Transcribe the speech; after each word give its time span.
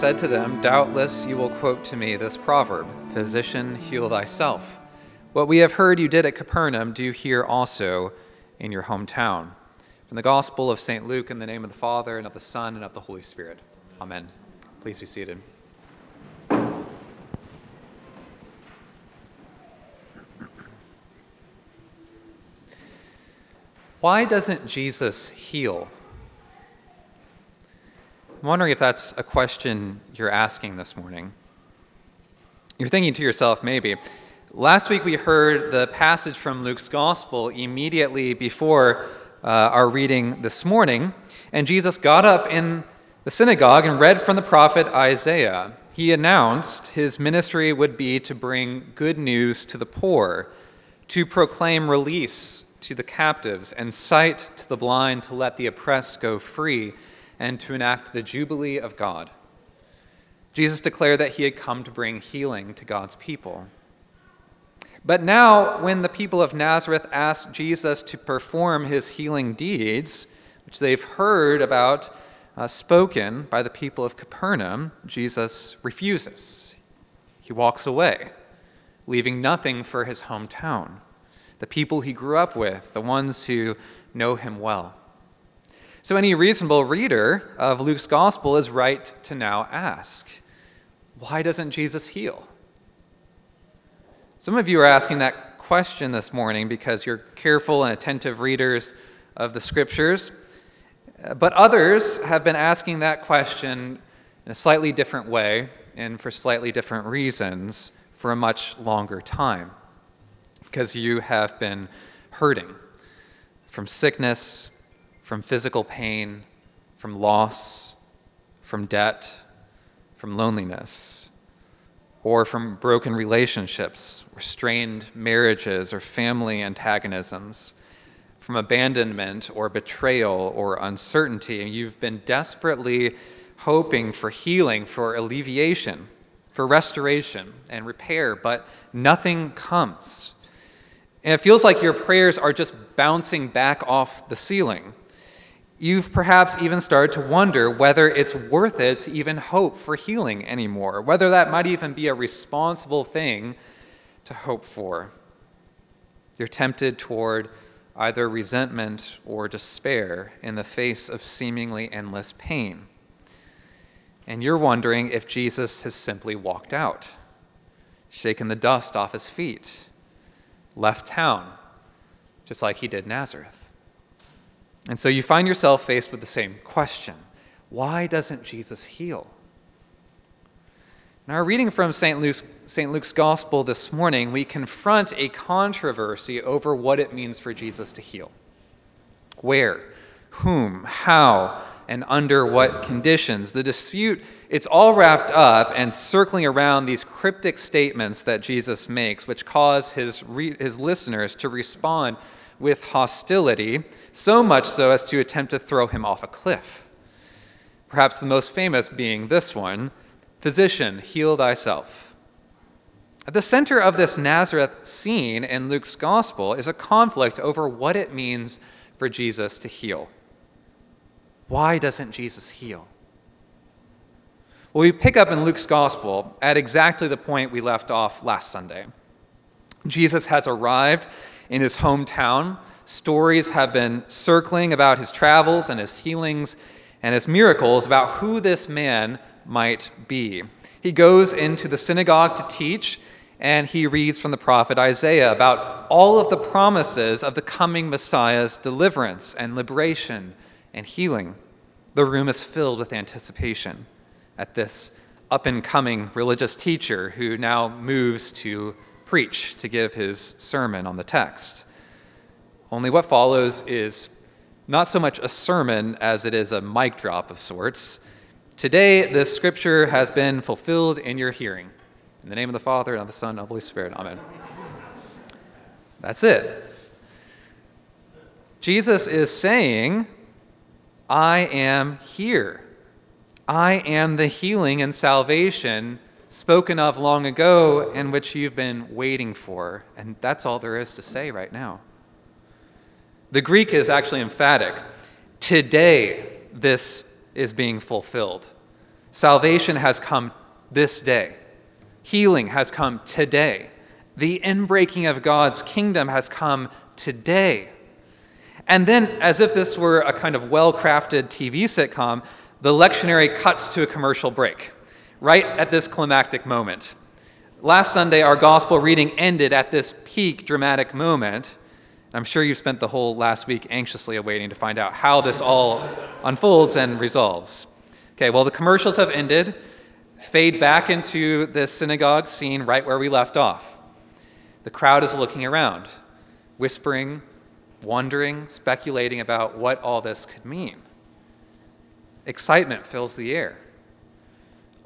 Said 0.00 0.16
to 0.20 0.28
them, 0.28 0.62
Doubtless 0.62 1.26
you 1.26 1.36
will 1.36 1.50
quote 1.50 1.84
to 1.84 1.94
me 1.94 2.16
this 2.16 2.38
proverb 2.38 2.88
Physician, 3.12 3.76
heal 3.76 4.08
thyself. 4.08 4.80
What 5.34 5.46
we 5.46 5.58
have 5.58 5.74
heard 5.74 6.00
you 6.00 6.08
did 6.08 6.24
at 6.24 6.34
Capernaum, 6.34 6.94
do 6.94 7.10
here 7.10 7.44
also 7.44 8.12
in 8.58 8.72
your 8.72 8.84
hometown. 8.84 9.50
From 10.08 10.16
the 10.16 10.22
Gospel 10.22 10.70
of 10.70 10.80
St. 10.80 11.06
Luke, 11.06 11.30
in 11.30 11.38
the 11.38 11.44
name 11.44 11.64
of 11.64 11.72
the 11.72 11.76
Father, 11.76 12.16
and 12.16 12.26
of 12.26 12.32
the 12.32 12.40
Son, 12.40 12.76
and 12.76 12.82
of 12.82 12.94
the 12.94 13.00
Holy 13.00 13.20
Spirit. 13.20 13.58
Amen. 14.00 14.30
Please 14.80 14.98
be 14.98 15.04
seated. 15.04 15.36
Why 24.00 24.24
doesn't 24.24 24.66
Jesus 24.66 25.28
heal? 25.28 25.90
I'm 28.42 28.46
wondering 28.46 28.72
if 28.72 28.78
that's 28.78 29.12
a 29.18 29.22
question 29.22 30.00
you're 30.14 30.30
asking 30.30 30.78
this 30.78 30.96
morning. 30.96 31.34
You're 32.78 32.88
thinking 32.88 33.12
to 33.12 33.22
yourself, 33.22 33.62
maybe. 33.62 33.96
Last 34.52 34.88
week 34.88 35.04
we 35.04 35.16
heard 35.16 35.72
the 35.72 35.88
passage 35.88 36.38
from 36.38 36.64
Luke's 36.64 36.88
Gospel 36.88 37.50
immediately 37.50 38.32
before 38.32 39.08
uh, 39.44 39.46
our 39.46 39.90
reading 39.90 40.40
this 40.40 40.64
morning, 40.64 41.12
and 41.52 41.66
Jesus 41.66 41.98
got 41.98 42.24
up 42.24 42.46
in 42.46 42.82
the 43.24 43.30
synagogue 43.30 43.84
and 43.84 44.00
read 44.00 44.22
from 44.22 44.36
the 44.36 44.42
prophet 44.42 44.86
Isaiah. 44.86 45.72
He 45.92 46.10
announced 46.10 46.86
his 46.88 47.18
ministry 47.18 47.74
would 47.74 47.98
be 47.98 48.20
to 48.20 48.34
bring 48.34 48.92
good 48.94 49.18
news 49.18 49.66
to 49.66 49.76
the 49.76 49.84
poor, 49.84 50.50
to 51.08 51.26
proclaim 51.26 51.90
release 51.90 52.64
to 52.80 52.94
the 52.94 53.02
captives, 53.02 53.70
and 53.74 53.92
sight 53.92 54.50
to 54.56 54.66
the 54.66 54.78
blind, 54.78 55.24
to 55.24 55.34
let 55.34 55.58
the 55.58 55.66
oppressed 55.66 56.22
go 56.22 56.38
free 56.38 56.94
and 57.40 57.58
to 57.58 57.74
enact 57.74 58.12
the 58.12 58.22
Jubilee 58.22 58.78
of 58.78 58.96
God. 58.96 59.30
Jesus 60.52 60.78
declared 60.78 61.18
that 61.20 61.32
he 61.32 61.44
had 61.44 61.56
come 61.56 61.82
to 61.82 61.90
bring 61.90 62.20
healing 62.20 62.74
to 62.74 62.84
God's 62.84 63.16
people. 63.16 63.66
But 65.04 65.22
now, 65.22 65.82
when 65.82 66.02
the 66.02 66.10
people 66.10 66.42
of 66.42 66.52
Nazareth 66.52 67.08
asked 67.10 67.52
Jesus 67.52 68.02
to 68.02 68.18
perform 68.18 68.84
his 68.84 69.08
healing 69.08 69.54
deeds, 69.54 70.26
which 70.66 70.78
they've 70.78 71.02
heard 71.02 71.62
about 71.62 72.10
uh, 72.56 72.66
spoken 72.66 73.44
by 73.44 73.62
the 73.62 73.70
people 73.70 74.04
of 74.04 74.18
Capernaum, 74.18 74.92
Jesus 75.06 75.78
refuses. 75.82 76.76
He 77.40 77.54
walks 77.54 77.86
away, 77.86 78.32
leaving 79.06 79.40
nothing 79.40 79.82
for 79.82 80.04
his 80.04 80.22
hometown, 80.22 81.00
the 81.58 81.66
people 81.66 82.02
he 82.02 82.12
grew 82.12 82.36
up 82.36 82.54
with, 82.54 82.92
the 82.92 83.00
ones 83.00 83.46
who 83.46 83.76
know 84.12 84.36
him 84.36 84.60
well. 84.60 84.94
So, 86.02 86.16
any 86.16 86.34
reasonable 86.34 86.84
reader 86.84 87.50
of 87.58 87.80
Luke's 87.80 88.06
gospel 88.06 88.56
is 88.56 88.70
right 88.70 89.12
to 89.24 89.34
now 89.34 89.68
ask 89.70 90.40
why 91.18 91.42
doesn't 91.42 91.72
Jesus 91.72 92.08
heal? 92.08 92.48
Some 94.38 94.56
of 94.56 94.66
you 94.66 94.80
are 94.80 94.86
asking 94.86 95.18
that 95.18 95.58
question 95.58 96.12
this 96.12 96.32
morning 96.32 96.66
because 96.66 97.04
you're 97.04 97.18
careful 97.18 97.84
and 97.84 97.92
attentive 97.92 98.40
readers 98.40 98.94
of 99.36 99.52
the 99.52 99.60
scriptures, 99.60 100.32
but 101.36 101.52
others 101.52 102.24
have 102.24 102.42
been 102.42 102.56
asking 102.56 103.00
that 103.00 103.20
question 103.22 103.98
in 104.46 104.52
a 104.52 104.54
slightly 104.54 104.92
different 104.92 105.28
way 105.28 105.68
and 105.94 106.18
for 106.18 106.30
slightly 106.30 106.72
different 106.72 107.06
reasons 107.06 107.92
for 108.14 108.32
a 108.32 108.36
much 108.36 108.78
longer 108.78 109.20
time 109.20 109.70
because 110.64 110.96
you 110.96 111.20
have 111.20 111.58
been 111.58 111.88
hurting 112.30 112.74
from 113.68 113.86
sickness 113.86 114.70
from 115.30 115.42
physical 115.42 115.84
pain, 115.84 116.42
from 116.96 117.14
loss, 117.14 117.94
from 118.62 118.84
debt, 118.84 119.36
from 120.16 120.36
loneliness, 120.36 121.30
or 122.24 122.44
from 122.44 122.74
broken 122.74 123.14
relationships, 123.14 124.24
or 124.34 124.40
strained 124.40 125.04
marriages, 125.14 125.92
or 125.92 126.00
family 126.00 126.60
antagonisms, 126.60 127.74
from 128.40 128.56
abandonment, 128.56 129.48
or 129.54 129.68
betrayal, 129.68 130.52
or 130.56 130.74
uncertainty. 130.82 131.62
And 131.62 131.70
you've 131.70 132.00
been 132.00 132.22
desperately 132.24 133.14
hoping 133.58 134.10
for 134.10 134.30
healing, 134.30 134.84
for 134.84 135.14
alleviation, 135.14 136.08
for 136.50 136.66
restoration 136.66 137.52
and 137.68 137.86
repair, 137.86 138.34
but 138.34 138.66
nothing 138.92 139.52
comes. 139.52 140.34
And 141.22 141.34
it 141.34 141.40
feels 141.40 141.62
like 141.62 141.82
your 141.82 141.92
prayers 141.92 142.36
are 142.36 142.52
just 142.52 142.74
bouncing 142.96 143.46
back 143.46 143.86
off 143.86 144.28
the 144.28 144.34
ceiling. 144.34 144.94
You've 145.82 146.12
perhaps 146.12 146.60
even 146.60 146.82
started 146.82 147.14
to 147.14 147.26
wonder 147.26 147.70
whether 147.70 148.06
it's 148.06 148.34
worth 148.34 148.80
it 148.80 149.00
to 149.00 149.12
even 149.12 149.38
hope 149.38 149.78
for 149.78 149.96
healing 149.96 150.46
anymore, 150.46 151.00
whether 151.00 151.30
that 151.30 151.50
might 151.50 151.66
even 151.66 151.94
be 151.94 152.06
a 152.06 152.12
responsible 152.12 153.02
thing 153.02 153.54
to 154.26 154.34
hope 154.34 154.66
for. 154.66 155.10
You're 156.38 156.48
tempted 156.48 156.98
toward 156.98 157.48
either 157.96 158.28
resentment 158.28 159.20
or 159.24 159.48
despair 159.48 160.34
in 160.42 160.54
the 160.54 160.64
face 160.64 161.08
of 161.08 161.22
seemingly 161.22 161.90
endless 161.90 162.34
pain. 162.34 162.86
And 164.26 164.42
you're 164.42 164.58
wondering 164.58 165.08
if 165.08 165.26
Jesus 165.26 165.82
has 165.84 165.94
simply 165.94 166.36
walked 166.36 166.74
out, 166.74 167.16
shaken 168.10 168.48
the 168.48 168.54
dust 168.54 168.96
off 168.96 169.12
his 169.12 169.30
feet, 169.30 169.88
left 170.76 171.06
town, 171.06 171.54
just 172.44 172.60
like 172.60 172.76
he 172.76 172.88
did 172.88 173.06
Nazareth. 173.06 173.59
And 174.88 174.98
so 174.98 175.08
you 175.08 175.22
find 175.22 175.46
yourself 175.46 175.84
faced 175.84 176.10
with 176.10 176.20
the 176.20 176.26
same 176.26 176.56
question 176.64 177.14
why 177.68 178.08
doesn't 178.08 178.42
Jesus 178.42 178.84
heal? 178.84 179.28
In 181.28 181.34
our 181.34 181.44
reading 181.44 181.70
from 181.70 181.92
St. 181.92 182.20
Luke's. 182.20 182.42
Luke's 182.76 183.12
Gospel 183.12 183.62
this 183.62 183.92
morning, 183.92 184.32
we 184.32 184.44
confront 184.44 185.12
a 185.16 185.28
controversy 185.28 186.42
over 186.42 186.74
what 186.74 186.98
it 186.98 187.12
means 187.12 187.38
for 187.38 187.54
Jesus 187.54 187.92
to 187.92 188.00
heal. 188.00 188.32
Where, 189.36 189.84
whom, 190.30 190.84
how, 190.84 191.62
and 191.88 192.04
under 192.08 192.46
what 192.46 192.82
conditions. 192.82 193.52
The 193.52 193.62
dispute, 193.62 194.22
it's 194.48 194.66
all 194.66 194.94
wrapped 194.94 195.30
up 195.30 195.72
and 195.74 195.92
circling 195.92 196.46
around 196.46 196.86
these 196.86 197.04
cryptic 197.04 197.58
statements 197.58 198.22
that 198.22 198.40
Jesus 198.40 198.88
makes, 198.88 199.26
which 199.26 199.44
cause 199.44 199.92
his, 199.92 200.22
re- 200.22 200.56
his 200.58 200.78
listeners 200.80 201.34
to 201.36 201.48
respond 201.48 202.16
with 202.60 202.90
hostility, 202.90 203.82
so 204.12 204.42
much 204.42 204.66
so 204.66 204.92
as 204.92 205.02
to 205.04 205.18
attempt 205.18 205.50
to 205.50 205.58
throw 205.58 205.86
him 205.86 206.04
off 206.04 206.22
a 206.22 206.28
cliff. 206.28 206.88
Perhaps 207.88 208.20
the 208.20 208.26
most 208.26 208.52
famous 208.52 208.88
being 208.88 209.28
this 209.28 209.54
one 209.54 209.90
Physician, 210.40 211.00
heal 211.00 211.36
thyself. 211.36 212.16
At 213.26 213.34
the 213.34 213.42
center 213.42 213.78
of 213.78 213.98
this 213.98 214.16
Nazareth 214.16 214.86
scene 214.86 215.44
in 215.44 215.68
Luke's 215.68 215.94
gospel 215.94 216.54
is 216.54 216.66
a 216.66 216.72
conflict 216.72 217.38
over 217.38 217.68
what 217.68 217.94
it 217.94 218.14
means 218.14 218.58
for 218.96 219.10
Jesus 219.10 219.58
to 219.58 219.68
heal. 219.68 220.08
Why 221.48 221.78
doesn't 221.78 222.12
Jesus 222.12 222.48
heal? 222.48 222.88
Well, 224.72 224.82
we 224.82 224.92
pick 224.92 225.16
up 225.16 225.30
in 225.30 225.44
Luke's 225.44 225.66
gospel 225.66 226.38
at 226.40 226.56
exactly 226.56 227.08
the 227.08 227.16
point 227.16 227.52
we 227.52 227.60
left 227.60 227.90
off 227.90 228.24
last 228.24 228.50
Sunday. 228.50 228.86
Jesus 229.86 230.26
has 230.26 230.46
arrived 230.46 231.06
in 231.50 231.60
his 231.60 231.78
hometown. 231.78 232.56
Stories 232.86 233.50
have 233.50 233.74
been 233.74 234.04
circling 234.08 234.72
about 234.72 234.98
his 234.98 235.12
travels 235.12 235.68
and 235.68 235.78
his 235.78 235.98
healings 235.98 236.56
and 237.02 237.14
his 237.14 237.28
miracles 237.28 237.84
about 237.84 238.18
who 238.18 238.40
this 238.40 238.68
man 238.68 239.18
might 239.44 239.90
be. 240.08 240.42
He 240.80 240.92
goes 240.92 241.32
into 241.32 241.68
the 241.68 241.76
synagogue 241.76 242.36
to 242.36 242.46
teach, 242.48 243.00
and 243.38 243.66
he 243.66 243.86
reads 243.86 244.18
from 244.18 244.30
the 244.30 244.36
prophet 244.36 244.78
Isaiah 244.78 245.32
about 245.32 245.86
all 245.90 246.18
of 246.18 246.30
the 246.30 246.36
promises 246.36 247.22
of 247.22 247.34
the 247.34 247.42
coming 247.42 247.90
Messiah's 247.90 248.56
deliverance 248.56 249.34
and 249.34 249.54
liberation 249.54 250.34
and 250.72 250.86
healing. 250.86 251.34
The 251.94 252.04
room 252.04 252.28
is 252.28 252.44
filled 252.44 252.78
with 252.78 252.92
anticipation 252.92 253.86
at 254.38 254.54
this 254.54 254.96
up 255.30 255.46
and 255.46 255.62
coming 255.62 256.10
religious 256.14 256.56
teacher 256.56 257.10
who 257.10 257.36
now 257.36 257.68
moves 257.68 258.32
to 258.32 258.74
preach, 259.10 259.56
to 259.56 259.66
give 259.66 259.94
his 259.94 260.20
sermon 260.38 260.86
on 260.86 260.96
the 260.96 261.02
text. 261.02 261.66
Only 262.70 262.90
what 262.90 263.06
follows 263.06 263.60
is 263.66 264.08
not 264.68 264.86
so 264.86 265.00
much 265.00 265.18
a 265.18 265.28
sermon 265.28 265.96
as 266.00 266.24
it 266.24 266.32
is 266.32 266.52
a 266.52 266.60
mic 266.60 266.96
drop 266.96 267.28
of 267.28 267.40
sorts. 267.40 268.06
Today, 268.56 269.12
the 269.12 269.26
scripture 269.26 269.86
has 269.86 270.12
been 270.12 270.40
fulfilled 270.40 270.98
in 270.98 271.18
your 271.18 271.32
hearing. 271.32 271.70
In 272.22 272.28
the 272.28 272.36
name 272.36 272.48
of 272.48 272.52
the 272.52 272.60
Father, 272.60 272.92
and 272.92 273.00
of 273.00 273.08
the 273.08 273.12
Son, 273.12 273.30
and 273.30 273.40
of 273.40 273.46
the 273.46 273.48
Holy 273.48 273.60
Spirit. 273.60 273.94
Amen. 273.94 274.20
That's 276.00 276.22
it. 276.22 276.64
Jesus 278.60 279.08
is 279.08 279.28
saying, 279.28 280.06
I 281.08 281.48
am 281.50 281.98
here. 281.98 282.62
I 283.48 283.82
am 283.84 284.14
the 284.14 284.28
healing 284.28 284.80
and 284.80 284.94
salvation 284.94 285.98
spoken 286.30 286.78
of 286.78 286.96
long 286.96 287.26
ago 287.26 287.90
and 287.92 288.12
which 288.12 288.34
you've 288.34 288.54
been 288.54 288.94
waiting 288.94 289.34
for. 289.34 289.84
And 289.96 290.16
that's 290.20 290.46
all 290.46 290.58
there 290.58 290.78
is 290.78 290.94
to 290.94 291.02
say 291.02 291.30
right 291.30 291.52
now. 291.52 291.80
The 293.32 293.42
Greek 293.42 293.74
is 293.74 293.88
actually 293.88 294.20
emphatic. 294.20 294.80
Today, 295.40 296.24
this 296.52 297.12
is 297.34 297.52
being 297.52 297.80
fulfilled. 297.80 298.48
Salvation 299.10 299.76
has 299.76 299.98
come 300.00 300.32
this 300.70 301.00
day, 301.00 301.34
healing 302.02 302.48
has 302.48 302.70
come 302.70 303.00
today, 303.00 303.70
the 304.16 304.40
inbreaking 304.44 305.10
of 305.10 305.22
God's 305.22 305.62
kingdom 305.62 306.06
has 306.08 306.28
come 306.28 306.68
today. 306.94 307.70
And 308.68 308.86
then, 308.86 309.06
as 309.20 309.40
if 309.40 309.52
this 309.52 309.76
were 309.76 310.00
a 310.00 310.12
kind 310.12 310.36
of 310.36 310.48
well 310.48 310.72
crafted 310.72 311.24
TV 311.24 311.64
sitcom, 311.64 312.24
the 312.60 312.72
lectionary 312.72 313.34
cuts 313.34 313.72
to 313.74 313.82
a 313.82 313.86
commercial 313.86 314.30
break, 314.30 314.70
right 315.20 315.44
at 315.44 315.70
this 315.70 315.86
climactic 315.86 316.46
moment. 316.46 316.94
Last 317.60 317.92
Sunday, 317.92 318.22
our 318.22 318.36
gospel 318.36 318.78
reading 318.78 319.10
ended 319.18 319.52
at 319.52 319.70
this 319.70 319.94
peak 320.04 320.46
dramatic 320.46 320.94
moment. 320.94 321.56
I'm 322.14 322.24
sure 322.24 322.42
you 322.42 322.54
spent 322.54 322.80
the 322.80 322.88
whole 322.88 323.14
last 323.14 323.46
week 323.46 323.66
anxiously 323.70 324.16
awaiting 324.16 324.48
to 324.48 324.54
find 324.54 324.78
out 324.78 324.94
how 324.94 325.20
this 325.20 325.40
all 325.40 325.88
unfolds 326.24 326.76
and 326.76 326.98
resolves. 326.98 327.66
Okay, 328.12 328.30
well, 328.30 328.44
the 328.44 328.50
commercials 328.50 328.96
have 328.96 329.10
ended. 329.10 329.54
Fade 330.18 330.58
back 330.58 330.90
into 330.90 331.46
the 331.46 331.66
synagogue 331.66 332.26
scene 332.28 332.62
right 332.62 332.84
where 332.84 332.98
we 332.98 333.08
left 333.08 333.36
off. 333.36 333.80
The 334.64 334.70
crowd 334.70 335.04
is 335.04 335.14
looking 335.14 335.44
around, 335.44 335.88
whispering, 336.58 337.22
wondering, 337.82 338.48
speculating 338.48 339.20
about 339.20 339.56
what 339.56 339.80
all 339.82 340.00
this 340.00 340.26
could 340.26 340.44
mean. 340.44 340.76
Excitement 342.26 342.86
fills 342.86 343.16
the 343.16 343.34
air. 343.34 343.58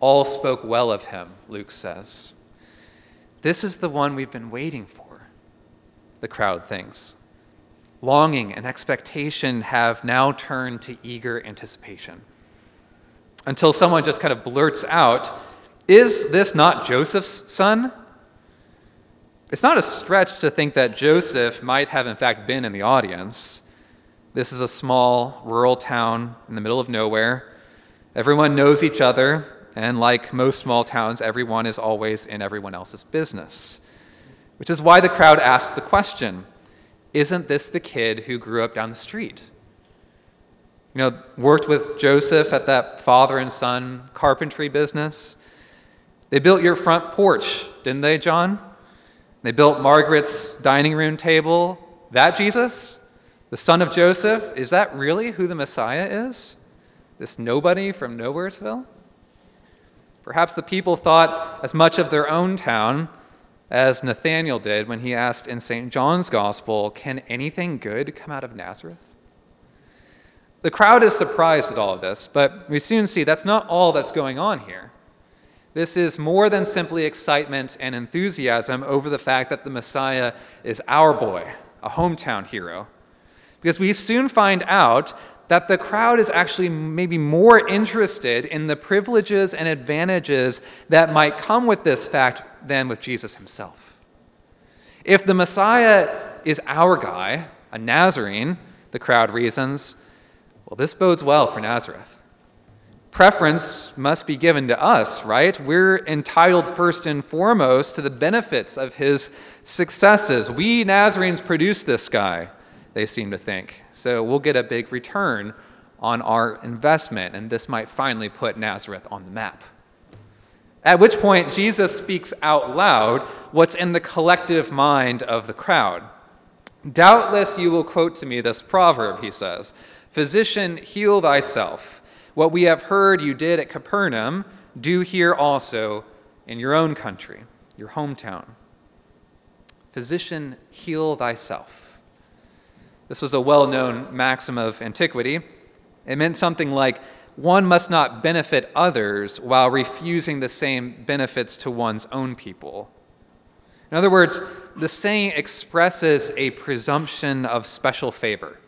All 0.04 0.26
spoke 0.26 0.62
well 0.62 0.92
of 0.92 1.06
him, 1.06 1.30
Luke 1.48 1.70
says. 1.70 2.34
This 3.40 3.64
is 3.64 3.78
the 3.78 3.88
one 3.88 4.14
we've 4.14 4.30
been 4.30 4.50
waiting 4.50 4.84
for, 4.84 5.28
the 6.20 6.28
crowd 6.28 6.66
thinks. 6.66 7.14
Longing 8.02 8.52
and 8.52 8.66
expectation 8.66 9.62
have 9.62 10.04
now 10.04 10.30
turned 10.32 10.82
to 10.82 10.98
eager 11.02 11.42
anticipation. 11.46 12.20
Until 13.46 13.72
someone 13.72 14.04
just 14.04 14.20
kind 14.20 14.30
of 14.30 14.44
blurts 14.44 14.84
out, 14.90 15.32
Is 15.88 16.30
this 16.30 16.54
not 16.54 16.84
Joseph's 16.84 17.50
son? 17.50 17.90
It's 19.50 19.62
not 19.62 19.78
a 19.78 19.82
stretch 19.82 20.38
to 20.40 20.50
think 20.50 20.74
that 20.74 20.98
Joseph 20.98 21.62
might 21.62 21.88
have, 21.88 22.06
in 22.06 22.16
fact, 22.16 22.46
been 22.46 22.66
in 22.66 22.72
the 22.72 22.82
audience. 22.82 23.62
This 24.34 24.52
is 24.52 24.60
a 24.60 24.68
small 24.68 25.40
rural 25.46 25.76
town 25.76 26.36
in 26.46 26.56
the 26.56 26.60
middle 26.60 26.78
of 26.78 26.90
nowhere. 26.90 27.54
Everyone 28.14 28.54
knows 28.54 28.82
each 28.82 29.00
other, 29.00 29.50
and 29.76 29.98
like 29.98 30.32
most 30.32 30.58
small 30.58 30.84
towns, 30.84 31.20
everyone 31.20 31.66
is 31.66 31.78
always 31.78 32.26
in 32.26 32.42
everyone 32.42 32.74
else's 32.74 33.04
business. 33.04 33.80
Which 34.58 34.70
is 34.70 34.80
why 34.80 35.00
the 35.00 35.08
crowd 35.08 35.40
asked 35.40 35.74
the 35.74 35.80
question 35.80 36.44
Isn't 37.12 37.48
this 37.48 37.68
the 37.68 37.80
kid 37.80 38.20
who 38.20 38.38
grew 38.38 38.62
up 38.62 38.74
down 38.74 38.90
the 38.90 38.94
street? 38.96 39.42
You 40.94 40.98
know, 41.00 41.22
worked 41.36 41.68
with 41.68 41.98
Joseph 41.98 42.52
at 42.52 42.66
that 42.66 43.00
father 43.00 43.38
and 43.38 43.52
son 43.52 44.02
carpentry 44.14 44.68
business. 44.68 45.36
They 46.30 46.38
built 46.38 46.62
your 46.62 46.76
front 46.76 47.10
porch, 47.10 47.68
didn't 47.82 48.02
they, 48.02 48.16
John? 48.16 48.60
They 49.42 49.50
built 49.50 49.80
Margaret's 49.80 50.58
dining 50.60 50.94
room 50.94 51.16
table. 51.16 51.78
That 52.12 52.36
Jesus? 52.36 53.00
The 53.50 53.56
son 53.56 53.82
of 53.82 53.92
Joseph? 53.92 54.56
Is 54.56 54.70
that 54.70 54.94
really 54.94 55.32
who 55.32 55.48
the 55.48 55.54
Messiah 55.56 56.06
is? 56.06 56.56
This 57.18 57.38
nobody 57.38 57.90
from 57.90 58.16
Nowheresville? 58.16 58.86
Perhaps 60.24 60.54
the 60.54 60.62
people 60.62 60.96
thought 60.96 61.60
as 61.62 61.74
much 61.74 61.98
of 61.98 62.10
their 62.10 62.28
own 62.28 62.56
town 62.56 63.08
as 63.70 64.02
Nathanael 64.02 64.58
did 64.58 64.88
when 64.88 65.00
he 65.00 65.14
asked 65.14 65.46
in 65.46 65.60
St. 65.60 65.92
John's 65.92 66.30
Gospel, 66.30 66.90
Can 66.90 67.20
anything 67.28 67.76
good 67.76 68.16
come 68.16 68.32
out 68.32 68.42
of 68.42 68.56
Nazareth? 68.56 69.14
The 70.62 70.70
crowd 70.70 71.02
is 71.02 71.14
surprised 71.14 71.70
at 71.70 71.76
all 71.76 71.92
of 71.92 72.00
this, 72.00 72.26
but 72.26 72.70
we 72.70 72.78
soon 72.78 73.06
see 73.06 73.22
that's 73.22 73.44
not 73.44 73.68
all 73.68 73.92
that's 73.92 74.10
going 74.10 74.38
on 74.38 74.60
here. 74.60 74.92
This 75.74 75.94
is 75.94 76.18
more 76.18 76.48
than 76.48 76.64
simply 76.64 77.04
excitement 77.04 77.76
and 77.78 77.94
enthusiasm 77.94 78.82
over 78.84 79.10
the 79.10 79.18
fact 79.18 79.50
that 79.50 79.64
the 79.64 79.70
Messiah 79.70 80.32
is 80.62 80.80
our 80.88 81.12
boy, 81.12 81.52
a 81.82 81.90
hometown 81.90 82.46
hero. 82.46 82.86
Because 83.60 83.78
we 83.78 83.92
soon 83.92 84.28
find 84.28 84.62
out 84.66 85.12
that 85.48 85.68
the 85.68 85.78
crowd 85.78 86.18
is 86.18 86.30
actually 86.30 86.68
maybe 86.68 87.18
more 87.18 87.66
interested 87.68 88.44
in 88.44 88.66
the 88.66 88.76
privileges 88.76 89.52
and 89.52 89.68
advantages 89.68 90.60
that 90.88 91.12
might 91.12 91.38
come 91.38 91.66
with 91.66 91.84
this 91.84 92.06
fact 92.06 92.42
than 92.66 92.88
with 92.88 93.00
Jesus 93.00 93.36
himself. 93.36 94.00
If 95.04 95.26
the 95.26 95.34
Messiah 95.34 96.08
is 96.44 96.60
our 96.66 96.96
guy, 96.96 97.48
a 97.70 97.78
Nazarene, 97.78 98.56
the 98.90 98.98
crowd 98.98 99.30
reasons, 99.30 99.96
well, 100.66 100.76
this 100.76 100.94
bodes 100.94 101.22
well 101.22 101.46
for 101.46 101.60
Nazareth. 101.60 102.22
Preference 103.10 103.96
must 103.96 104.26
be 104.26 104.36
given 104.36 104.66
to 104.68 104.82
us, 104.82 105.24
right? 105.24 105.60
We're 105.60 105.98
entitled 105.98 106.66
first 106.66 107.06
and 107.06 107.24
foremost 107.24 107.94
to 107.94 108.02
the 108.02 108.10
benefits 108.10 108.76
of 108.76 108.96
his 108.96 109.30
successes. 109.62 110.50
We 110.50 110.84
Nazarenes 110.84 111.40
produced 111.40 111.86
this 111.86 112.08
guy 112.08 112.48
they 112.94 113.06
seem 113.06 113.30
to 113.30 113.38
think. 113.38 113.84
So 113.92 114.22
we'll 114.22 114.38
get 114.38 114.56
a 114.56 114.62
big 114.62 114.90
return 114.92 115.52
on 116.00 116.22
our 116.22 116.58
investment, 116.62 117.34
and 117.34 117.50
this 117.50 117.68
might 117.68 117.88
finally 117.88 118.28
put 118.28 118.56
Nazareth 118.56 119.06
on 119.10 119.24
the 119.24 119.30
map. 119.30 119.62
At 120.82 120.98
which 120.98 121.18
point, 121.18 121.52
Jesus 121.52 121.96
speaks 121.96 122.34
out 122.42 122.76
loud 122.76 123.22
what's 123.52 123.74
in 123.74 123.92
the 123.92 124.00
collective 124.00 124.70
mind 124.70 125.22
of 125.22 125.46
the 125.46 125.54
crowd. 125.54 126.02
Doubtless 126.90 127.58
you 127.58 127.70
will 127.70 127.84
quote 127.84 128.14
to 128.16 128.26
me 128.26 128.40
this 128.42 128.60
proverb, 128.60 129.22
he 129.22 129.30
says 129.30 129.72
Physician, 130.10 130.76
heal 130.76 131.20
thyself. 131.20 132.02
What 132.34 132.52
we 132.52 132.64
have 132.64 132.84
heard 132.84 133.22
you 133.22 133.32
did 133.32 133.58
at 133.58 133.68
Capernaum, 133.68 134.44
do 134.78 135.00
here 135.00 135.34
also 135.34 136.04
in 136.46 136.58
your 136.58 136.74
own 136.74 136.94
country, 136.94 137.44
your 137.76 137.90
hometown. 137.90 138.44
Physician, 139.92 140.56
heal 140.70 141.16
thyself. 141.16 141.83
This 143.14 143.22
was 143.22 143.32
a 143.32 143.40
well 143.40 143.68
known 143.68 144.08
maxim 144.10 144.58
of 144.58 144.82
antiquity. 144.82 145.38
It 146.04 146.16
meant 146.16 146.36
something 146.36 146.72
like, 146.72 147.00
one 147.36 147.64
must 147.64 147.88
not 147.88 148.24
benefit 148.24 148.72
others 148.74 149.40
while 149.40 149.70
refusing 149.70 150.40
the 150.40 150.48
same 150.48 151.04
benefits 151.04 151.56
to 151.58 151.70
one's 151.70 152.06
own 152.06 152.34
people. 152.34 152.90
In 153.92 153.96
other 153.96 154.10
words, 154.10 154.40
the 154.74 154.88
saying 154.88 155.30
expresses 155.36 156.32
a 156.36 156.50
presumption 156.50 157.46
of 157.46 157.66
special 157.66 158.10
favor 158.10 158.58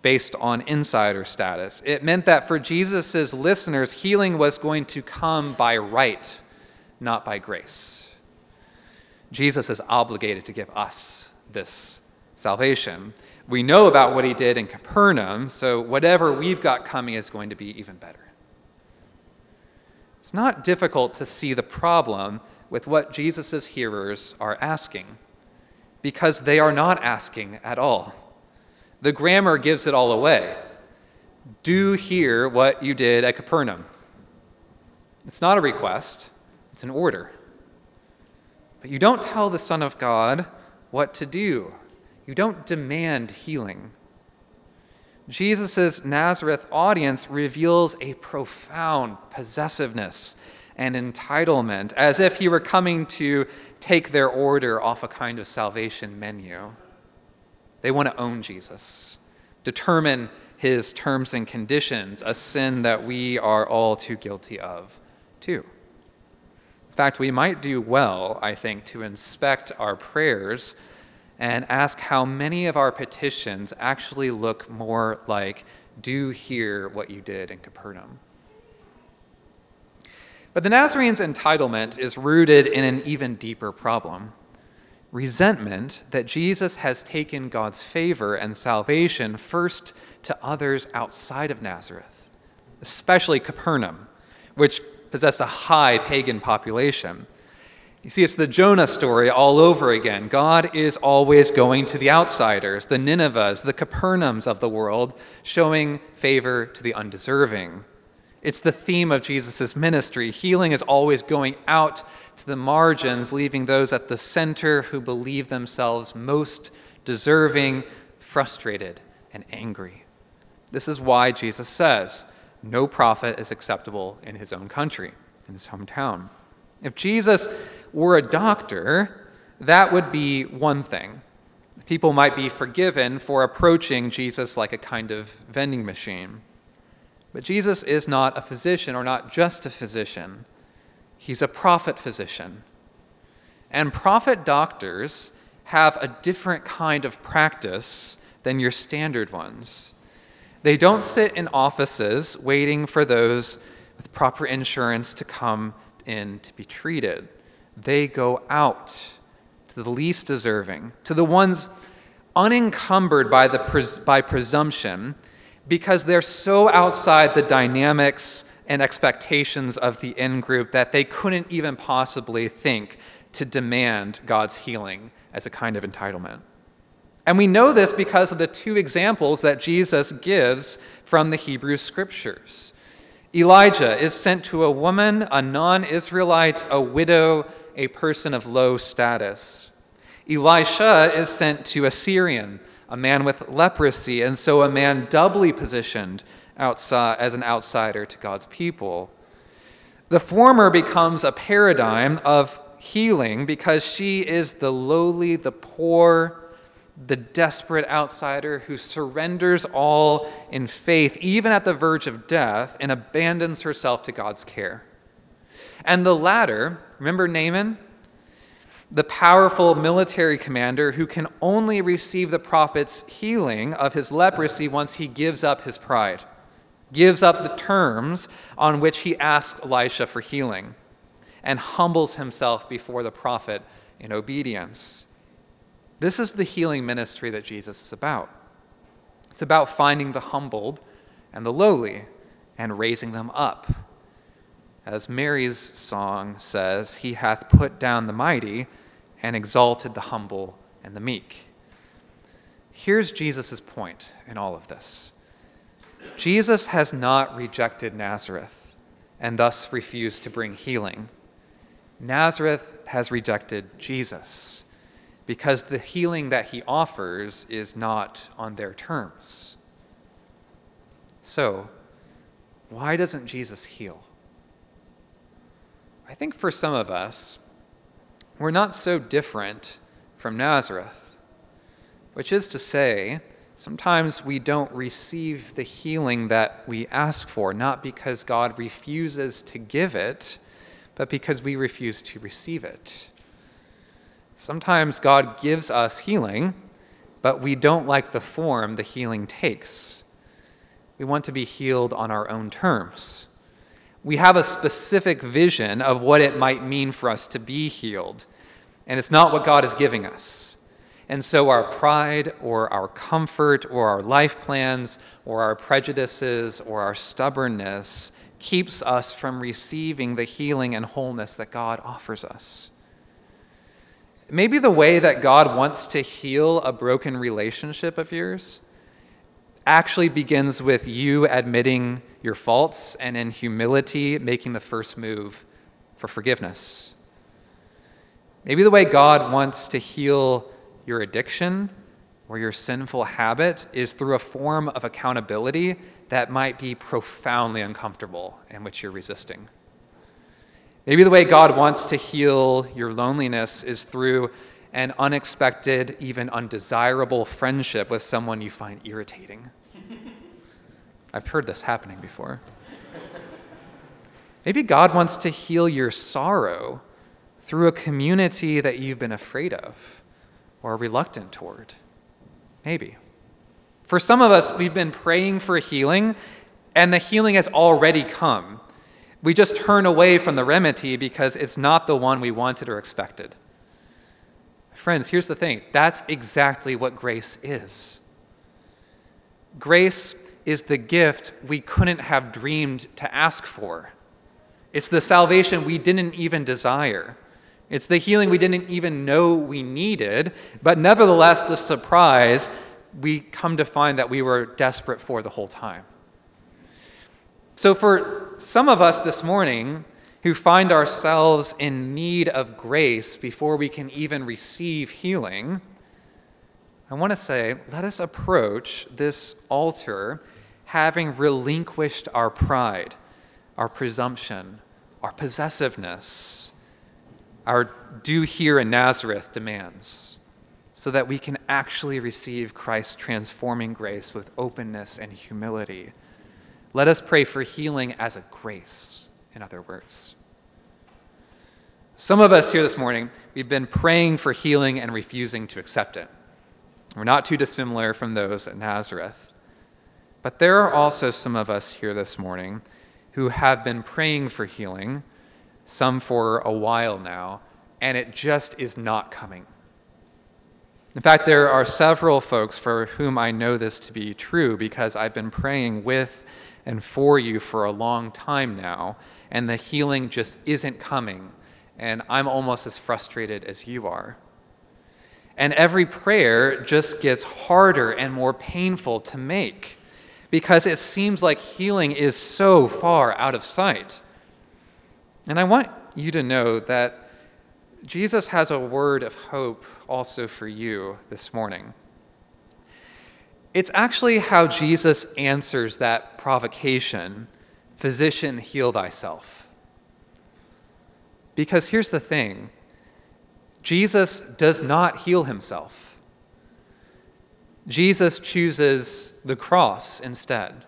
based 0.00 0.34
on 0.36 0.62
insider 0.62 1.26
status. 1.26 1.82
It 1.84 2.02
meant 2.02 2.24
that 2.24 2.48
for 2.48 2.58
Jesus' 2.58 3.34
listeners, 3.34 3.92
healing 3.92 4.38
was 4.38 4.56
going 4.56 4.86
to 4.86 5.02
come 5.02 5.52
by 5.52 5.76
right, 5.76 6.40
not 7.00 7.22
by 7.22 7.36
grace. 7.36 8.14
Jesus 9.30 9.68
is 9.68 9.82
obligated 9.90 10.46
to 10.46 10.52
give 10.52 10.70
us 10.70 11.28
this 11.52 12.00
salvation. 12.34 13.12
We 13.48 13.62
know 13.62 13.86
about 13.86 14.14
what 14.14 14.26
he 14.26 14.34
did 14.34 14.58
in 14.58 14.66
Capernaum, 14.66 15.48
so 15.48 15.80
whatever 15.80 16.30
we've 16.32 16.60
got 16.60 16.84
coming 16.84 17.14
is 17.14 17.30
going 17.30 17.48
to 17.48 17.56
be 17.56 17.78
even 17.78 17.96
better. 17.96 18.28
It's 20.18 20.34
not 20.34 20.62
difficult 20.62 21.14
to 21.14 21.24
see 21.24 21.54
the 21.54 21.62
problem 21.62 22.42
with 22.68 22.86
what 22.86 23.10
Jesus' 23.10 23.68
hearers 23.68 24.34
are 24.38 24.58
asking, 24.60 25.16
because 26.02 26.40
they 26.40 26.60
are 26.60 26.72
not 26.72 27.02
asking 27.02 27.58
at 27.64 27.78
all. 27.78 28.14
The 29.00 29.12
grammar 29.12 29.56
gives 29.56 29.86
it 29.86 29.94
all 29.94 30.12
away. 30.12 30.54
Do 31.62 31.94
here 31.94 32.46
what 32.46 32.82
you 32.82 32.92
did 32.92 33.24
at 33.24 33.36
Capernaum. 33.36 33.86
It's 35.26 35.40
not 35.40 35.56
a 35.56 35.62
request, 35.62 36.30
it's 36.74 36.82
an 36.82 36.90
order. 36.90 37.32
But 38.82 38.90
you 38.90 38.98
don't 38.98 39.22
tell 39.22 39.48
the 39.48 39.58
Son 39.58 39.82
of 39.82 39.96
God 39.96 40.44
what 40.90 41.14
to 41.14 41.24
do. 41.24 41.72
You 42.28 42.34
don't 42.34 42.66
demand 42.66 43.30
healing. 43.30 43.92
Jesus' 45.30 46.04
Nazareth 46.04 46.68
audience 46.70 47.30
reveals 47.30 47.96
a 48.02 48.12
profound 48.14 49.16
possessiveness 49.30 50.36
and 50.76 50.94
entitlement, 50.94 51.94
as 51.94 52.20
if 52.20 52.38
he 52.38 52.46
were 52.46 52.60
coming 52.60 53.06
to 53.06 53.46
take 53.80 54.12
their 54.12 54.28
order 54.28 54.80
off 54.80 55.02
a 55.02 55.08
kind 55.08 55.38
of 55.38 55.46
salvation 55.46 56.20
menu. 56.20 56.74
They 57.80 57.90
want 57.90 58.12
to 58.12 58.20
own 58.20 58.42
Jesus, 58.42 59.16
determine 59.64 60.28
his 60.58 60.92
terms 60.92 61.32
and 61.32 61.46
conditions, 61.46 62.22
a 62.26 62.34
sin 62.34 62.82
that 62.82 63.04
we 63.04 63.38
are 63.38 63.66
all 63.66 63.96
too 63.96 64.16
guilty 64.16 64.60
of, 64.60 65.00
too. 65.40 65.64
In 66.90 66.94
fact, 66.94 67.18
we 67.18 67.30
might 67.30 67.62
do 67.62 67.80
well, 67.80 68.38
I 68.42 68.54
think, 68.54 68.84
to 68.86 69.00
inspect 69.02 69.72
our 69.78 69.96
prayers 69.96 70.76
and 71.38 71.64
ask 71.70 72.00
how 72.00 72.24
many 72.24 72.66
of 72.66 72.76
our 72.76 72.90
petitions 72.90 73.72
actually 73.78 74.30
look 74.30 74.68
more 74.68 75.20
like, 75.26 75.64
Do 76.00 76.30
here 76.30 76.88
what 76.88 77.10
you 77.10 77.20
did 77.20 77.50
in 77.50 77.58
Capernaum. 77.58 78.18
But 80.52 80.64
the 80.64 80.70
Nazarene's 80.70 81.20
entitlement 81.20 81.98
is 81.98 82.18
rooted 82.18 82.66
in 82.66 82.84
an 82.84 83.02
even 83.02 83.36
deeper 83.36 83.70
problem 83.70 84.32
resentment 85.12 86.04
that 86.10 86.26
Jesus 86.26 86.76
has 86.76 87.02
taken 87.02 87.48
God's 87.48 87.82
favor 87.82 88.34
and 88.34 88.56
salvation 88.56 89.36
first 89.36 89.94
to 90.22 90.36
others 90.42 90.86
outside 90.92 91.50
of 91.50 91.62
Nazareth, 91.62 92.28
especially 92.82 93.40
Capernaum, 93.40 94.08
which 94.54 94.82
possessed 95.10 95.40
a 95.40 95.46
high 95.46 95.98
pagan 95.98 96.40
population. 96.40 97.26
You 98.08 98.10
see, 98.10 98.24
it's 98.24 98.36
the 98.36 98.46
Jonah 98.46 98.86
story 98.86 99.28
all 99.28 99.58
over 99.58 99.92
again. 99.92 100.28
God 100.28 100.74
is 100.74 100.96
always 100.96 101.50
going 101.50 101.84
to 101.84 101.98
the 101.98 102.10
outsiders, 102.10 102.86
the 102.86 102.96
Ninevehs, 102.96 103.64
the 103.64 103.74
Capernaums 103.74 104.46
of 104.46 104.60
the 104.60 104.68
world, 104.70 105.12
showing 105.42 106.00
favor 106.14 106.64
to 106.64 106.82
the 106.82 106.94
undeserving. 106.94 107.84
It's 108.40 108.60
the 108.60 108.72
theme 108.72 109.12
of 109.12 109.20
Jesus' 109.20 109.76
ministry. 109.76 110.30
Healing 110.30 110.72
is 110.72 110.80
always 110.80 111.20
going 111.20 111.56
out 111.66 112.02
to 112.36 112.46
the 112.46 112.56
margins, 112.56 113.30
leaving 113.30 113.66
those 113.66 113.92
at 113.92 114.08
the 114.08 114.16
center 114.16 114.80
who 114.84 115.02
believe 115.02 115.48
themselves 115.48 116.14
most 116.14 116.70
deserving, 117.04 117.84
frustrated, 118.20 119.02
and 119.34 119.44
angry. 119.52 120.06
This 120.72 120.88
is 120.88 120.98
why 120.98 121.30
Jesus 121.30 121.68
says, 121.68 122.24
No 122.62 122.86
prophet 122.86 123.38
is 123.38 123.50
acceptable 123.50 124.16
in 124.22 124.36
his 124.36 124.50
own 124.50 124.70
country, 124.70 125.12
in 125.46 125.52
his 125.52 125.68
hometown. 125.68 126.30
If 126.82 126.94
Jesus 126.94 127.48
were 127.92 128.16
a 128.16 128.22
doctor, 128.22 129.26
that 129.60 129.92
would 129.92 130.12
be 130.12 130.44
one 130.44 130.82
thing. 130.82 131.20
People 131.86 132.12
might 132.12 132.36
be 132.36 132.48
forgiven 132.48 133.18
for 133.18 133.42
approaching 133.42 134.10
Jesus 134.10 134.56
like 134.56 134.72
a 134.72 134.78
kind 134.78 135.10
of 135.10 135.30
vending 135.48 135.84
machine. 135.84 136.42
But 137.32 137.44
Jesus 137.44 137.82
is 137.82 138.06
not 138.06 138.36
a 138.36 138.42
physician, 138.42 138.94
or 138.94 139.04
not 139.04 139.32
just 139.32 139.66
a 139.66 139.70
physician. 139.70 140.44
He's 141.16 141.42
a 141.42 141.48
prophet 141.48 141.98
physician. 141.98 142.62
And 143.70 143.92
prophet 143.92 144.44
doctors 144.44 145.32
have 145.64 145.96
a 146.00 146.16
different 146.22 146.64
kind 146.64 147.04
of 147.04 147.22
practice 147.22 148.16
than 148.42 148.60
your 148.60 148.70
standard 148.70 149.30
ones. 149.30 149.92
They 150.62 150.76
don't 150.76 151.02
sit 151.02 151.34
in 151.34 151.48
offices 151.48 152.38
waiting 152.38 152.86
for 152.86 153.04
those 153.04 153.58
with 153.96 154.12
proper 154.12 154.46
insurance 154.46 155.12
to 155.14 155.24
come 155.24 155.74
in 156.06 156.40
to 156.40 156.54
be 156.54 156.64
treated. 156.64 157.28
They 157.82 158.08
go 158.08 158.42
out 158.50 159.14
to 159.68 159.82
the 159.82 159.90
least 159.90 160.26
deserving, 160.26 160.92
to 161.04 161.14
the 161.14 161.24
ones 161.24 161.68
unencumbered 162.34 163.30
by, 163.30 163.48
the 163.48 163.58
pres- 163.58 163.98
by 163.98 164.20
presumption, 164.20 165.14
because 165.66 166.04
they're 166.04 166.22
so 166.22 166.68
outside 166.70 167.34
the 167.34 167.42
dynamics 167.42 168.50
and 168.66 168.82
expectations 168.82 169.76
of 169.76 170.00
the 170.00 170.10
in 170.18 170.40
group 170.40 170.72
that 170.72 170.92
they 170.92 171.04
couldn't 171.04 171.46
even 171.50 171.76
possibly 171.76 172.48
think 172.48 172.98
to 173.32 173.44
demand 173.44 174.20
God's 174.26 174.58
healing 174.58 175.10
as 175.32 175.46
a 175.46 175.50
kind 175.50 175.76
of 175.76 175.84
entitlement. 175.84 176.40
And 177.26 177.36
we 177.36 177.46
know 177.46 177.72
this 177.72 177.92
because 177.92 178.32
of 178.32 178.38
the 178.38 178.46
two 178.46 178.76
examples 178.76 179.42
that 179.42 179.60
Jesus 179.60 180.12
gives 180.12 180.78
from 181.04 181.30
the 181.30 181.36
Hebrew 181.36 181.76
scriptures. 181.76 182.72
Elijah 183.34 183.98
is 183.98 184.14
sent 184.14 184.44
to 184.46 184.64
a 184.64 184.70
woman, 184.70 185.28
a 185.30 185.42
non 185.42 185.84
Israelite, 185.84 186.64
a 186.70 186.80
widow, 186.80 187.46
a 187.78 187.88
person 187.88 188.34
of 188.34 188.44
low 188.44 188.76
status. 188.76 189.70
Elisha 190.28 191.12
is 191.14 191.28
sent 191.28 191.64
to 191.64 191.86
a 191.86 191.90
Syrian, 191.90 192.60
a 192.88 192.96
man 192.96 193.24
with 193.24 193.48
leprosy, 193.48 194.20
and 194.20 194.36
so 194.36 194.62
a 194.62 194.68
man 194.68 195.06
doubly 195.08 195.52
positioned 195.52 196.24
outside, 196.58 197.16
as 197.20 197.34
an 197.34 197.44
outsider 197.44 198.04
to 198.04 198.18
God's 198.18 198.46
people. 198.46 199.10
The 200.08 200.18
former 200.20 200.70
becomes 200.70 201.22
a 201.22 201.32
paradigm 201.32 202.20
of 202.24 202.60
healing 202.80 203.46
because 203.46 203.86
she 203.86 204.26
is 204.26 204.54
the 204.54 204.72
lowly, 204.72 205.36
the 205.36 205.52
poor, 205.52 206.44
the 207.06 207.16
desperate 207.16 207.86
outsider 207.88 208.60
who 208.60 208.76
surrenders 208.76 209.64
all 209.66 210.28
in 210.50 210.66
faith, 210.66 211.16
even 211.18 211.52
at 211.52 211.64
the 211.64 211.74
verge 211.74 212.08
of 212.08 212.26
death, 212.26 212.76
and 212.80 212.90
abandons 212.90 213.62
herself 213.62 214.02
to 214.02 214.12
God's 214.12 214.42
care. 214.42 214.82
And 215.84 216.04
the 216.04 216.16
latter, 216.16 216.78
remember 216.98 217.28
Naaman? 217.28 217.78
The 218.90 219.04
powerful 219.04 219.74
military 219.74 220.38
commander 220.38 220.92
who 220.92 221.06
can 221.06 221.26
only 221.42 221.80
receive 221.82 222.30
the 222.30 222.38
prophet's 222.38 223.06
healing 223.06 223.74
of 223.74 223.92
his 223.92 224.10
leprosy 224.10 224.66
once 224.66 224.94
he 224.94 225.06
gives 225.06 225.44
up 225.44 225.62
his 225.62 225.76
pride, 225.76 226.24
gives 226.92 227.22
up 227.22 227.42
the 227.42 227.54
terms 227.56 228.28
on 228.56 228.80
which 228.80 229.00
he 229.00 229.18
asked 229.18 229.60
Elisha 229.62 230.06
for 230.06 230.20
healing, 230.20 230.74
and 231.42 231.58
humbles 231.58 232.16
himself 232.16 232.68
before 232.68 233.02
the 233.02 233.10
prophet 233.10 233.62
in 234.00 234.12
obedience. 234.12 235.06
This 235.98 236.18
is 236.18 236.32
the 236.32 236.44
healing 236.44 236.86
ministry 236.86 237.28
that 237.30 237.44
Jesus 237.44 237.82
is 237.82 237.92
about. 237.92 238.30
It's 239.30 239.42
about 239.42 239.68
finding 239.68 240.12
the 240.12 240.20
humbled 240.20 240.80
and 241.32 241.44
the 241.44 241.52
lowly 241.52 242.06
and 242.56 242.78
raising 242.78 243.12
them 243.12 243.30
up. 243.34 243.66
As 244.88 245.06
Mary's 245.06 245.58
song 245.58 246.36
says, 246.38 246.94
He 246.96 247.12
hath 247.12 247.50
put 247.50 247.78
down 247.78 248.06
the 248.06 248.12
mighty 248.14 248.68
and 249.22 249.36
exalted 249.36 249.92
the 249.92 250.00
humble 250.00 250.58
and 250.82 250.96
the 250.96 251.00
meek. 251.00 251.48
Here's 252.72 253.12
Jesus' 253.12 253.60
point 253.60 254.14
in 254.26 254.38
all 254.38 254.54
of 254.54 254.68
this 254.68 255.12
Jesus 256.16 256.68
has 256.68 256.94
not 256.94 257.36
rejected 257.36 257.94
Nazareth 257.94 258.74
and 259.20 259.38
thus 259.38 259.70
refused 259.74 260.22
to 260.22 260.30
bring 260.30 260.54
healing. 260.54 261.10
Nazareth 262.00 262.78
has 262.86 263.10
rejected 263.10 263.78
Jesus 263.78 264.64
because 265.26 265.64
the 265.64 265.76
healing 265.76 266.30
that 266.30 266.46
he 266.46 266.62
offers 266.66 267.44
is 267.50 267.76
not 267.76 268.30
on 268.38 268.56
their 268.56 268.72
terms. 268.72 269.58
So, 271.20 271.68
why 272.70 272.96
doesn't 272.96 273.26
Jesus 273.26 273.64
heal? 273.64 274.02
I 276.08 276.14
think 276.14 276.34
for 276.34 276.50
some 276.50 276.72
of 276.72 276.90
us, 276.90 277.38
we're 278.38 278.50
not 278.50 278.74
so 278.74 278.98
different 278.98 279.78
from 280.16 280.38
Nazareth, 280.38 281.18
which 282.14 282.32
is 282.32 282.48
to 282.48 282.58
say, 282.58 283.20
sometimes 283.56 284.24
we 284.24 284.38
don't 284.38 284.72
receive 284.72 285.54
the 285.54 285.62
healing 285.62 286.28
that 286.28 286.64
we 286.66 286.86
ask 286.86 287.28
for, 287.28 287.52
not 287.52 287.82
because 287.82 288.24
God 288.24 288.58
refuses 288.58 289.42
to 289.42 289.58
give 289.58 289.94
it, 289.94 290.38
but 290.94 291.10
because 291.10 291.42
we 291.42 291.56
refuse 291.56 292.00
to 292.02 292.18
receive 292.20 292.64
it. 292.64 293.10
Sometimes 294.34 295.00
God 295.00 295.38
gives 295.40 295.70
us 295.70 296.00
healing, 296.00 296.54
but 297.20 297.42
we 297.42 297.54
don't 297.54 297.86
like 297.86 298.12
the 298.12 298.20
form 298.20 298.76
the 298.76 298.82
healing 298.82 299.26
takes. 299.26 300.04
We 300.96 301.04
want 301.04 301.24
to 301.26 301.32
be 301.32 301.44
healed 301.44 301.92
on 301.92 302.10
our 302.10 302.30
own 302.30 302.48
terms. 302.48 303.27
We 304.04 304.16
have 304.16 304.36
a 304.36 304.42
specific 304.42 305.22
vision 305.22 305.82
of 305.82 306.00
what 306.00 306.20
it 306.20 306.36
might 306.36 306.62
mean 306.62 306.92
for 306.92 307.10
us 307.10 307.26
to 307.28 307.38
be 307.38 307.68
healed, 307.68 308.26
and 308.86 308.98
it's 308.98 309.10
not 309.10 309.32
what 309.32 309.44
God 309.44 309.64
is 309.64 309.74
giving 309.74 310.06
us. 310.06 310.56
And 311.08 311.24
so 311.24 311.48
our 311.48 311.64
pride 311.64 312.32
or 312.42 312.72
our 312.72 312.86
comfort 312.86 313.64
or 313.70 313.88
our 313.88 314.02
life 314.02 314.38
plans 314.38 314.98
or 315.24 315.42
our 315.42 315.56
prejudices 315.56 316.60
or 316.60 316.82
our 316.82 316.94
stubbornness 316.94 318.12
keeps 318.38 318.82
us 318.82 319.12
from 319.12 319.40
receiving 319.40 320.16
the 320.16 320.24
healing 320.24 320.74
and 320.74 320.84
wholeness 320.84 321.34
that 321.36 321.50
God 321.50 321.80
offers 321.82 322.24
us. 322.24 322.70
Maybe 324.30 324.58
the 324.58 324.70
way 324.70 324.98
that 324.98 325.22
God 325.22 325.56
wants 325.56 325.86
to 325.88 326.02
heal 326.02 326.60
a 326.60 326.72
broken 326.72 327.16
relationship 327.16 327.96
of 327.96 328.12
yours 328.12 328.60
actually 329.68 330.08
begins 330.08 330.62
with 330.62 330.88
you 330.88 331.26
admitting 331.28 332.00
your 332.22 332.34
faults 332.34 332.94
and 332.94 333.18
in 333.18 333.30
humility 333.30 334.18
making 334.18 334.54
the 334.54 334.60
first 334.60 334.96
move 334.96 335.44
for 335.94 336.08
forgiveness. 336.08 336.94
Maybe 338.46 338.62
the 338.62 338.70
way 338.70 338.86
God 338.86 339.30
wants 339.30 339.68
to 339.68 339.78
heal 339.78 340.50
your 340.86 341.02
addiction 341.02 341.68
or 342.30 342.38
your 342.38 342.50
sinful 342.50 343.04
habit 343.04 343.66
is 343.74 343.92
through 343.92 344.14
a 344.14 344.18
form 344.18 344.70
of 344.70 344.84
accountability 344.84 345.76
that 346.08 346.30
might 346.30 346.58
be 346.58 346.74
profoundly 346.74 347.60
uncomfortable 347.60 348.40
and 348.48 348.64
which 348.64 348.82
you're 348.82 348.90
resisting. 348.90 349.50
Maybe 350.86 351.04
the 351.04 351.10
way 351.10 351.24
God 351.24 351.54
wants 351.58 351.84
to 351.86 351.96
heal 351.96 352.66
your 352.74 352.94
loneliness 352.94 353.62
is 353.62 353.84
through 353.84 354.30
an 354.72 354.94
unexpected, 354.98 355.94
even 356.00 356.30
undesirable 356.30 357.26
friendship 357.26 357.90
with 357.90 358.00
someone 358.00 358.40
you 358.40 358.48
find 358.50 358.80
irritating. 358.84 359.50
I've 361.12 361.26
heard 361.26 361.46
this 361.46 361.62
happening 361.62 361.98
before. 362.00 362.40
Maybe 364.44 364.62
God 364.62 364.94
wants 364.94 365.16
to 365.16 365.28
heal 365.28 365.68
your 365.68 365.90
sorrow 365.90 366.80
through 367.40 367.66
a 367.66 367.72
community 367.72 368.60
that 368.60 368.78
you've 368.78 368.98
been 368.98 369.12
afraid 369.12 369.52
of 369.52 370.02
or 370.62 370.76
reluctant 370.76 371.32
toward. 371.32 371.74
Maybe. 372.64 372.96
For 373.84 373.98
some 373.98 374.20
of 374.20 374.30
us, 374.30 374.56
we've 374.58 374.74
been 374.74 374.90
praying 374.90 375.38
for 375.40 375.56
healing, 375.58 376.14
and 376.74 376.92
the 376.92 376.98
healing 376.98 377.36
has 377.36 377.48
already 377.48 378.02
come. 378.02 378.60
We 379.22 379.34
just 379.34 379.56
turn 379.56 379.86
away 379.86 380.18
from 380.18 380.36
the 380.36 380.44
remedy 380.44 380.96
because 380.96 381.36
it's 381.36 381.56
not 381.56 381.86
the 381.86 381.96
one 381.96 382.20
we 382.20 382.30
wanted 382.30 382.68
or 382.68 382.78
expected. 382.78 383.34
Friends, 384.74 385.08
here's 385.08 385.26
the 385.26 385.34
thing 385.34 385.62
that's 385.72 386.02
exactly 386.06 386.76
what 386.76 386.94
grace 386.94 387.38
is. 387.42 388.00
Grace 389.58 390.27
is 390.48 390.62
the 390.62 390.78
gift 390.78 391.30
we 391.46 391.60
couldn't 391.60 392.00
have 392.00 392.32
dreamed 392.32 392.86
to 392.96 393.14
ask 393.14 393.44
for. 393.44 393.92
It's 394.72 394.88
the 394.88 395.02
salvation 395.02 395.66
we 395.66 395.76
didn't 395.76 396.14
even 396.14 396.42
desire. 396.42 397.18
It's 397.68 397.86
the 397.86 397.98
healing 397.98 398.30
we 398.30 398.38
didn't 398.38 398.70
even 398.70 399.04
know 399.04 399.36
we 399.36 399.62
needed, 399.62 400.32
but 400.62 400.78
nevertheless, 400.78 401.42
the 401.42 401.56
surprise 401.56 402.48
we 402.98 403.20
come 403.20 403.58
to 403.58 403.64
find 403.66 403.98
that 403.98 404.08
we 404.08 404.22
were 404.22 404.46
desperate 404.46 405.02
for 405.02 405.20
the 405.20 405.28
whole 405.28 405.48
time. 405.48 405.84
So, 407.52 407.74
for 407.74 408.32
some 408.38 408.70
of 408.70 408.80
us 408.80 409.00
this 409.00 409.22
morning 409.22 409.84
who 410.22 410.32
find 410.32 410.72
ourselves 410.72 411.54
in 411.58 411.94
need 411.94 412.30
of 412.30 412.56
grace 412.56 413.16
before 413.16 413.58
we 413.58 413.68
can 413.68 413.90
even 413.90 414.24
receive 414.24 414.88
healing, 414.88 415.60
I 416.90 416.94
want 416.94 417.10
to 417.10 417.16
say, 417.16 417.56
let 417.70 417.84
us 417.84 418.00
approach 418.00 418.86
this 418.86 419.44
altar 419.50 420.22
having 420.68 421.16
relinquished 421.16 422.06
our 422.12 422.28
pride, 422.28 422.94
our 423.56 423.70
presumption, 423.70 424.58
our 425.02 425.12
possessiveness, 425.12 426.52
our 427.46 427.72
do 428.02 428.20
here 428.20 428.58
in 428.58 428.68
Nazareth 428.68 429.32
demands, 429.32 430.18
so 430.74 430.90
that 430.90 431.08
we 431.08 431.18
can 431.18 431.38
actually 431.48 431.98
receive 431.98 432.52
Christ's 432.52 432.96
transforming 432.96 433.72
grace 433.72 434.12
with 434.12 434.30
openness 434.36 434.98
and 434.98 435.10
humility. 435.10 435.92
Let 436.74 436.86
us 436.86 437.00
pray 437.00 437.24
for 437.24 437.40
healing 437.40 437.94
as 437.94 438.14
a 438.14 438.24
grace, 438.30 439.08
in 439.34 439.40
other 439.40 439.62
words. 439.62 440.16
Some 441.96 442.20
of 442.20 442.30
us 442.30 442.52
here 442.52 442.62
this 442.62 442.76
morning, 442.76 443.08
we've 443.32 443.48
been 443.48 443.66
praying 443.66 444.18
for 444.18 444.32
healing 444.32 444.78
and 444.78 444.92
refusing 444.92 445.46
to 445.46 445.60
accept 445.60 445.96
it. 445.96 446.10
We're 446.94 447.04
not 447.04 447.24
too 447.24 447.38
dissimilar 447.38 447.94
from 447.94 448.12
those 448.12 448.46
at 448.46 448.58
Nazareth. 448.58 449.32
But 450.28 450.40
there 450.40 450.58
are 450.58 450.74
also 450.74 451.10
some 451.10 451.36
of 451.36 451.48
us 451.48 451.72
here 451.72 451.94
this 451.94 452.18
morning 452.18 452.60
who 453.12 453.30
have 453.30 453.64
been 453.64 453.82
praying 453.82 454.28
for 454.28 454.44
healing, 454.44 455.02
some 455.64 456.00
for 456.00 456.40
a 456.40 456.52
while 456.52 456.98
now, 456.98 457.40
and 457.80 457.96
it 457.96 458.14
just 458.14 458.60
is 458.60 458.76
not 458.76 459.10
coming. 459.10 459.46
In 460.94 461.00
fact, 461.00 461.24
there 461.24 461.48
are 461.48 461.64
several 461.64 462.20
folks 462.20 462.58
for 462.58 462.84
whom 462.84 463.16
I 463.16 463.30
know 463.30 463.56
this 463.56 463.78
to 463.78 463.92
be 463.94 464.12
true 464.12 464.58
because 464.58 464.94
I've 464.96 465.14
been 465.14 465.30
praying 465.30 465.82
with 465.82 466.26
and 466.66 466.84
for 466.84 467.18
you 467.18 467.40
for 467.40 467.64
a 467.64 467.72
long 467.72 468.10
time 468.10 468.54
now, 468.54 468.98
and 469.30 469.48
the 469.48 469.56
healing 469.56 470.10
just 470.10 470.36
isn't 470.44 470.78
coming, 470.78 471.32
and 471.78 472.02
I'm 472.06 472.28
almost 472.28 472.66
as 472.66 472.76
frustrated 472.76 473.44
as 473.44 473.66
you 473.66 473.86
are. 473.86 474.18
And 475.38 475.54
every 475.54 475.86
prayer 475.86 476.60
just 476.62 477.00
gets 477.00 477.24
harder 477.24 477.92
and 477.92 478.12
more 478.12 478.34
painful 478.34 479.00
to 479.00 479.16
make 479.16 479.77
because 480.30 480.66
it 480.66 480.78
seems 480.78 481.22
like 481.22 481.38
healing 481.38 481.92
is 481.92 482.16
so 482.16 482.68
far 482.68 483.16
out 483.18 483.34
of 483.34 483.42
sight. 483.42 484.02
And 485.26 485.38
I 485.38 485.44
want 485.44 485.68
you 485.94 486.10
to 486.10 486.22
know 486.22 486.60
that 486.60 487.08
Jesus 487.84 488.28
has 488.28 488.50
a 488.50 488.58
word 488.58 489.02
of 489.02 489.14
hope 489.14 489.64
also 489.88 490.26
for 490.26 490.48
you 490.48 490.98
this 491.10 491.32
morning. 491.32 491.74
It's 493.54 493.70
actually 493.72 494.18
how 494.18 494.46
Jesus 494.46 495.12
answers 495.14 495.78
that 495.78 496.18
provocation 496.18 497.28
Physician, 497.78 498.38
heal 498.38 498.72
thyself. 498.72 499.48
Because 501.36 501.68
here's 501.68 501.90
the 501.90 502.00
thing 502.00 502.50
Jesus 503.62 504.18
does 504.18 504.60
not 504.60 504.98
heal 504.98 505.24
himself. 505.24 505.87
Jesus 507.68 508.18
chooses 508.18 509.12
the 509.24 509.36
cross 509.36 510.00
instead. 510.00 510.64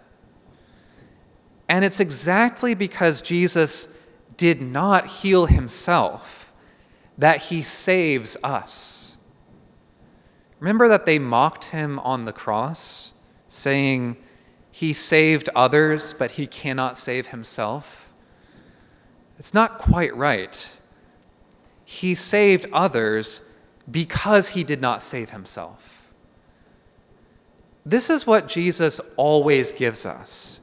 And 1.68 1.84
it's 1.84 2.00
exactly 2.00 2.74
because 2.74 3.22
Jesus 3.22 3.96
did 4.36 4.60
not 4.60 5.06
heal 5.06 5.46
himself 5.46 6.52
that 7.16 7.42
he 7.44 7.62
saves 7.62 8.36
us. 8.42 9.16
Remember 10.58 10.88
that 10.88 11.06
they 11.06 11.18
mocked 11.18 11.66
him 11.66 11.98
on 12.00 12.26
the 12.26 12.32
cross, 12.32 13.12
saying, 13.48 14.16
He 14.70 14.92
saved 14.92 15.48
others, 15.54 16.12
but 16.12 16.32
he 16.32 16.46
cannot 16.46 16.98
save 16.98 17.28
himself? 17.28 18.10
It's 19.38 19.54
not 19.54 19.78
quite 19.78 20.14
right. 20.14 20.78
He 21.84 22.14
saved 22.14 22.66
others 22.72 23.42
because 23.90 24.50
he 24.50 24.64
did 24.64 24.82
not 24.82 25.02
save 25.02 25.30
himself. 25.30 25.89
This 27.84 28.10
is 28.10 28.26
what 28.26 28.48
Jesus 28.48 29.00
always 29.16 29.72
gives 29.72 30.04
us. 30.04 30.60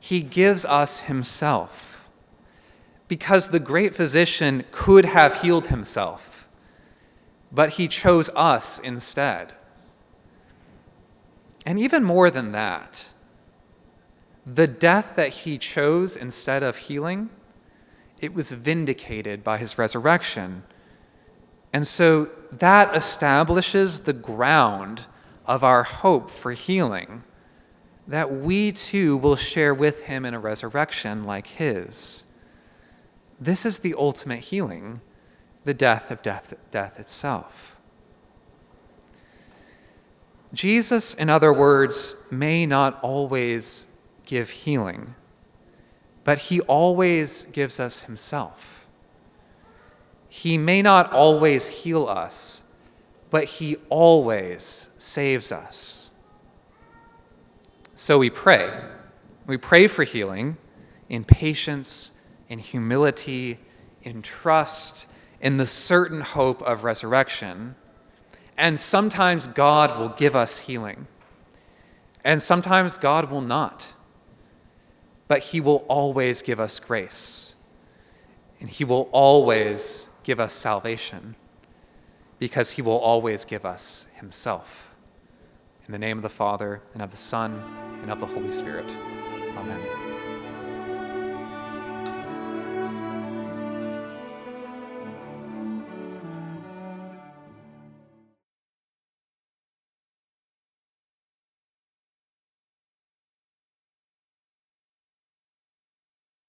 He 0.00 0.22
gives 0.22 0.64
us 0.64 1.00
himself 1.00 2.08
because 3.06 3.48
the 3.48 3.60
great 3.60 3.94
physician 3.94 4.64
could 4.70 5.06
have 5.06 5.42
healed 5.42 5.66
himself, 5.68 6.48
but 7.50 7.70
he 7.70 7.88
chose 7.88 8.28
us 8.36 8.78
instead. 8.78 9.54
And 11.64 11.78
even 11.78 12.04
more 12.04 12.30
than 12.30 12.52
that, 12.52 13.10
the 14.46 14.66
death 14.66 15.16
that 15.16 15.28
he 15.28 15.58
chose 15.58 16.16
instead 16.16 16.62
of 16.62 16.76
healing, 16.76 17.28
it 18.20 18.34
was 18.34 18.50
vindicated 18.52 19.44
by 19.44 19.58
his 19.58 19.76
resurrection. 19.76 20.64
And 21.72 21.86
so 21.86 22.30
that 22.50 22.96
establishes 22.96 24.00
the 24.00 24.14
ground 24.14 25.06
of 25.48 25.64
our 25.64 25.82
hope 25.82 26.30
for 26.30 26.52
healing, 26.52 27.24
that 28.06 28.32
we 28.32 28.70
too 28.70 29.16
will 29.16 29.36
share 29.36 29.74
with 29.74 30.04
him 30.04 30.24
in 30.24 30.34
a 30.34 30.38
resurrection 30.38 31.24
like 31.24 31.46
his. 31.46 32.24
This 33.40 33.64
is 33.64 33.78
the 33.78 33.94
ultimate 33.98 34.40
healing, 34.40 35.00
the 35.64 35.74
death 35.74 36.10
of 36.10 36.22
death, 36.22 36.54
death 36.70 37.00
itself. 37.00 37.76
Jesus, 40.52 41.14
in 41.14 41.28
other 41.28 41.52
words, 41.52 42.16
may 42.30 42.66
not 42.66 42.98
always 43.02 43.86
give 44.26 44.50
healing, 44.50 45.14
but 46.24 46.38
he 46.38 46.60
always 46.62 47.44
gives 47.44 47.80
us 47.80 48.02
himself. 48.02 48.86
He 50.28 50.58
may 50.58 50.82
not 50.82 51.12
always 51.12 51.68
heal 51.68 52.06
us, 52.06 52.62
but 53.30 53.44
he 53.44 53.76
always 53.88 54.90
saves 54.98 55.52
us. 55.52 56.10
So 57.94 58.18
we 58.18 58.30
pray. 58.30 58.72
We 59.46 59.56
pray 59.56 59.86
for 59.86 60.04
healing 60.04 60.56
in 61.08 61.24
patience 61.24 62.12
in 62.48 62.58
humility, 62.58 63.58
in 64.02 64.22
trust, 64.22 65.06
in 65.40 65.58
the 65.58 65.66
certain 65.66 66.22
hope 66.22 66.62
of 66.62 66.82
resurrection. 66.82 67.74
And 68.56 68.80
sometimes 68.80 69.46
God 69.46 69.98
will 69.98 70.08
give 70.08 70.34
us 70.34 70.60
healing, 70.60 71.06
and 72.24 72.42
sometimes 72.42 72.98
God 72.98 73.30
will 73.30 73.40
not. 73.40 73.94
But 75.28 75.40
He 75.40 75.60
will 75.60 75.84
always 75.88 76.42
give 76.42 76.58
us 76.58 76.80
grace, 76.80 77.54
and 78.60 78.68
He 78.68 78.82
will 78.82 79.08
always 79.12 80.08
give 80.24 80.40
us 80.40 80.54
salvation, 80.54 81.36
because 82.38 82.72
He 82.72 82.82
will 82.82 82.98
always 82.98 83.44
give 83.44 83.64
us 83.64 84.08
Himself. 84.16 84.94
In 85.86 85.92
the 85.92 85.98
name 85.98 86.18
of 86.18 86.22
the 86.22 86.28
Father, 86.28 86.82
and 86.92 87.02
of 87.02 87.10
the 87.10 87.16
Son, 87.16 87.62
and 88.02 88.10
of 88.10 88.20
the 88.20 88.26
Holy 88.26 88.52
Spirit. 88.52 88.94